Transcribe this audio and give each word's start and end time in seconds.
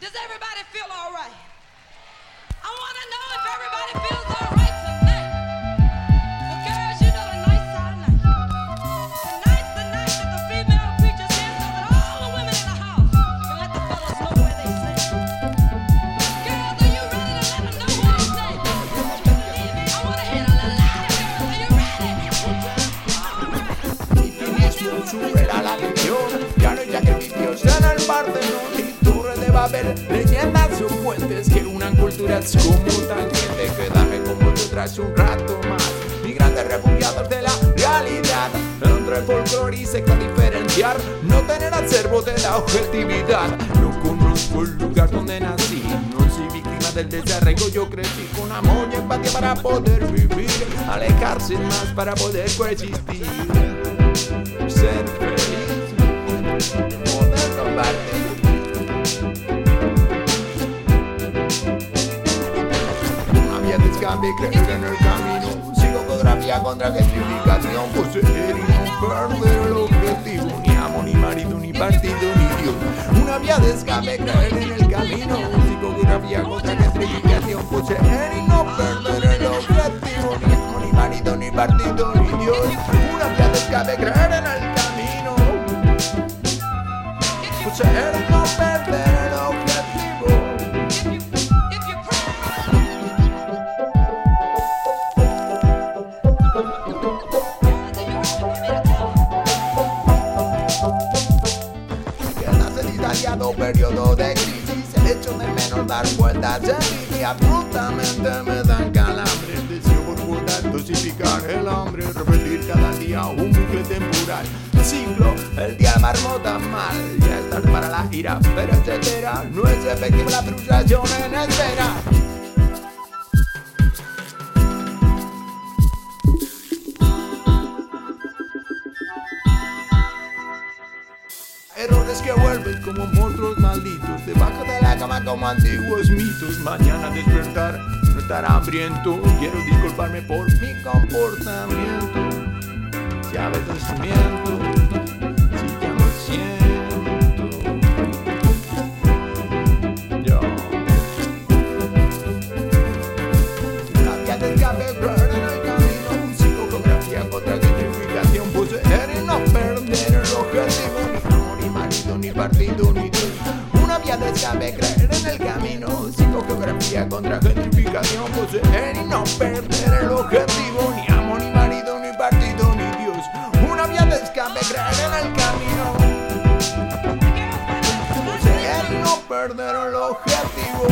Does 0.00 0.14
everybody 0.14 0.62
feel 0.70 0.86
all 0.94 1.12
right? 1.12 1.34
I 2.62 2.70
want 2.70 2.94
to 3.02 3.06
know 3.10 3.24
if 3.34 3.44
everybody 3.50 3.92
feels 4.06 4.17
Leyendas 29.70 30.80
o 30.80 30.88
fuentes 30.88 31.50
que 31.50 31.60
unan 31.60 31.94
culturas 31.94 32.56
como 32.56 32.78
tangente 33.06 33.70
Quedarme 33.76 34.22
con 34.22 34.38
vosotras 34.38 34.98
un 34.98 35.14
rato 35.14 35.60
más. 35.68 35.92
Migrantes 36.24 36.66
refugiados 36.68 37.28
de 37.28 37.42
la 37.42 37.50
realidad 37.76 38.48
Entre 38.80 39.16
folclore 39.22 39.76
y 39.76 39.80
diferenciar 39.80 40.96
No 41.24 41.42
tener 41.42 41.74
acervo 41.74 42.22
de 42.22 42.38
la 42.38 42.56
objetividad. 42.56 43.58
No 43.78 44.00
conozco 44.00 44.62
el 44.62 44.78
lugar 44.78 45.10
donde 45.10 45.38
nací 45.38 45.82
No 46.12 46.20
soy 46.30 46.48
víctima 46.50 46.90
del 46.94 47.10
desarraigo 47.10 47.68
Yo 47.68 47.90
crecí 47.90 48.26
con 48.38 48.50
amor 48.50 48.88
y 48.90 48.96
empatía 48.96 49.32
para 49.32 49.54
poder 49.54 50.06
vivir 50.06 50.48
Alejarse 50.88 51.58
más 51.58 51.92
para 51.94 52.14
poder 52.14 52.50
coexistir 52.56 53.26
Escape, 64.08 64.34
creer 64.36 64.70
en 64.70 64.84
el 64.84 64.96
camino, 64.96 65.74
psicografía 65.74 66.62
contra 66.62 66.90
gentrificación, 66.92 67.90
poseer 67.90 68.56
y 68.56 68.60
no 68.62 69.28
perder 69.28 69.66
el 69.66 69.72
objetivo, 69.72 70.62
ni 70.64 70.74
amo, 70.76 71.02
ni 71.02 71.12
marido, 71.12 71.58
ni 71.58 71.72
partido, 71.74 72.14
ni 72.14 72.62
Dios. 72.62 73.22
Una 73.22 73.36
vía 73.36 73.58
de 73.58 73.70
escape, 73.70 74.16
creer 74.16 74.52
en 74.56 74.72
el 74.72 74.88
camino, 74.90 75.36
psicografía 75.62 76.42
contra 76.42 76.74
gentrificación, 76.74 77.62
poseer 77.66 78.32
y 78.38 78.48
no 78.48 78.64
perder 78.78 79.24
el 79.24 79.46
objetivo, 79.46 80.36
ni 80.40 80.54
amo, 80.54 80.80
ni 80.86 80.92
marido, 80.92 81.36
ni 81.36 81.50
partido, 81.50 82.14
ni 82.14 82.27
El 103.18 103.24
italiano 103.24 103.50
periodo 103.50 104.14
de 104.14 104.32
crisis. 104.32 104.94
El 104.94 105.06
hecho 105.08 105.36
de 105.36 105.46
menos 105.48 105.86
dar 105.88 106.06
vueltas 106.16 106.60
en 106.62 107.16
mí 107.18 107.24
Abruptamente 107.24 108.42
me 108.44 108.62
dan 108.62 108.92
calambres. 108.92 109.68
Deseo 109.68 110.02
borbotar, 110.02 110.70
dosificar 110.70 111.50
el 111.50 111.66
hambre 111.66 112.06
Repetir 112.12 112.64
cada 112.68 112.92
día 112.92 113.26
un 113.26 113.50
bucle 113.52 113.82
temporal. 113.82 114.46
Ciclo, 114.84 115.34
el 115.60 115.76
día 115.76 115.96
marmota 116.00 116.60
mal 116.60 117.18
Ya 117.18 117.38
es 117.40 117.50
tarde 117.50 117.72
para 117.72 117.88
la 117.88 118.08
ira, 118.12 118.38
pero 118.54 118.72
etcétera 118.72 119.44
No 119.52 119.64
es 119.64 119.84
efectiva 119.84 120.30
la 120.30 120.42
frustración 120.44 121.02
en 121.24 121.34
espera 121.34 122.27
Errores 131.88 132.22
que 132.22 132.32
vuelven 132.32 132.80
como 132.82 133.06
monstruos 133.06 133.58
malditos. 133.58 134.26
Debajo 134.26 134.62
de 134.64 134.80
la 134.80 134.96
cama 134.96 135.24
como 135.24 135.46
antiguos 135.48 136.10
mitos. 136.10 136.58
Mañana 136.60 137.10
despertar, 137.10 137.78
no 138.14 138.20
estar 138.20 138.44
hambriento. 138.44 139.20
Quiero 139.38 139.62
disculparme 139.64 140.22
por 140.22 140.46
mi 140.60 140.74
comportamiento. 140.82 142.18
Si 143.30 143.36
a 143.36 143.48
veces 143.48 143.98
miento 144.00 144.77
Escape, 164.26 164.74
creer 164.74 165.10
en 165.12 165.26
el 165.26 165.38
camino. 165.38 166.08
Psicogeografía 166.10 167.08
contra 167.08 167.40
gentrificación 167.40 168.30
Poseer 168.32 168.96
y 168.96 169.04
no 169.08 169.24
perder 169.38 170.02
el 170.02 170.10
objetivo. 170.10 170.94
Ni 170.94 171.14
amor, 171.14 171.40
ni 171.40 171.50
marido, 171.50 171.98
ni 172.00 172.16
partido, 172.16 172.74
ni 172.74 173.04
Dios. 173.04 173.24
Una 173.70 173.86
vía 173.86 174.04
de 174.04 174.16
escape, 174.16 174.60
creer 174.60 174.98
en 175.06 175.26
el 175.26 175.32
camino. 175.34 175.84
Poseer 178.24 178.84
y 178.92 179.02
no 179.02 179.16
perder 179.28 179.76
el 179.88 179.94
objetivo. 179.94 180.86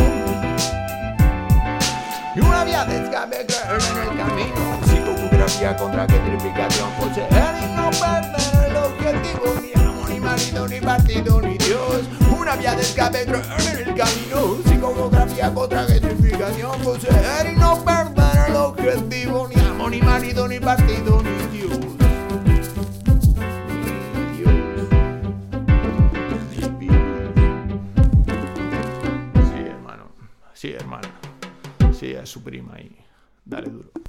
Y 2.34 2.40
una 2.40 2.64
vía 2.64 2.84
de 2.84 3.04
escape 3.04 3.46
creer 3.46 3.82
en 3.90 3.98
el 4.02 4.16
camino. 4.16 4.80
Psicografía 4.86 5.76
contra 5.76 6.06
gentrificación 6.06 6.90
Poseer 6.92 7.54
y 7.62 7.76
no 7.76 7.90
perder 7.90 8.70
el 8.70 8.76
objetivo. 8.76 9.60
Ni 9.62 9.82
amo, 9.82 10.08
ni 10.08 10.20
marido, 10.20 10.68
ni 10.68 10.80
partido, 10.80 11.40
ni 11.42 11.58
Dios 11.58 12.25
Una 12.46 12.54
vía 12.54 12.76
de 12.76 12.82
escape 12.82 13.22
en 13.22 13.34
el 13.34 13.94
camino 13.96 14.58
Psicografía 14.64 15.52
contra 15.52 15.82
gentrificación 15.82 16.80
Poseer 16.80 17.52
y 17.52 17.56
no 17.56 17.84
perder 17.84 18.50
el 18.50 18.54
objetivo 18.54 19.48
Ni 19.52 19.60
amo, 19.62 19.90
ni 19.90 20.00
marido, 20.00 20.46
ni 20.46 20.60
partido, 20.60 21.24
ni 21.24 21.58
Dios. 21.58 21.80
Sí, 29.50 29.64
hermano. 29.66 30.04
Sí, 30.54 30.72
hermano. 30.72 31.08
Sí, 31.98 32.14
a 32.14 32.24
su 32.24 32.44
prima 32.44 32.74
ahí. 32.76 32.96
Dale 33.44 33.70
duro. 33.70 34.05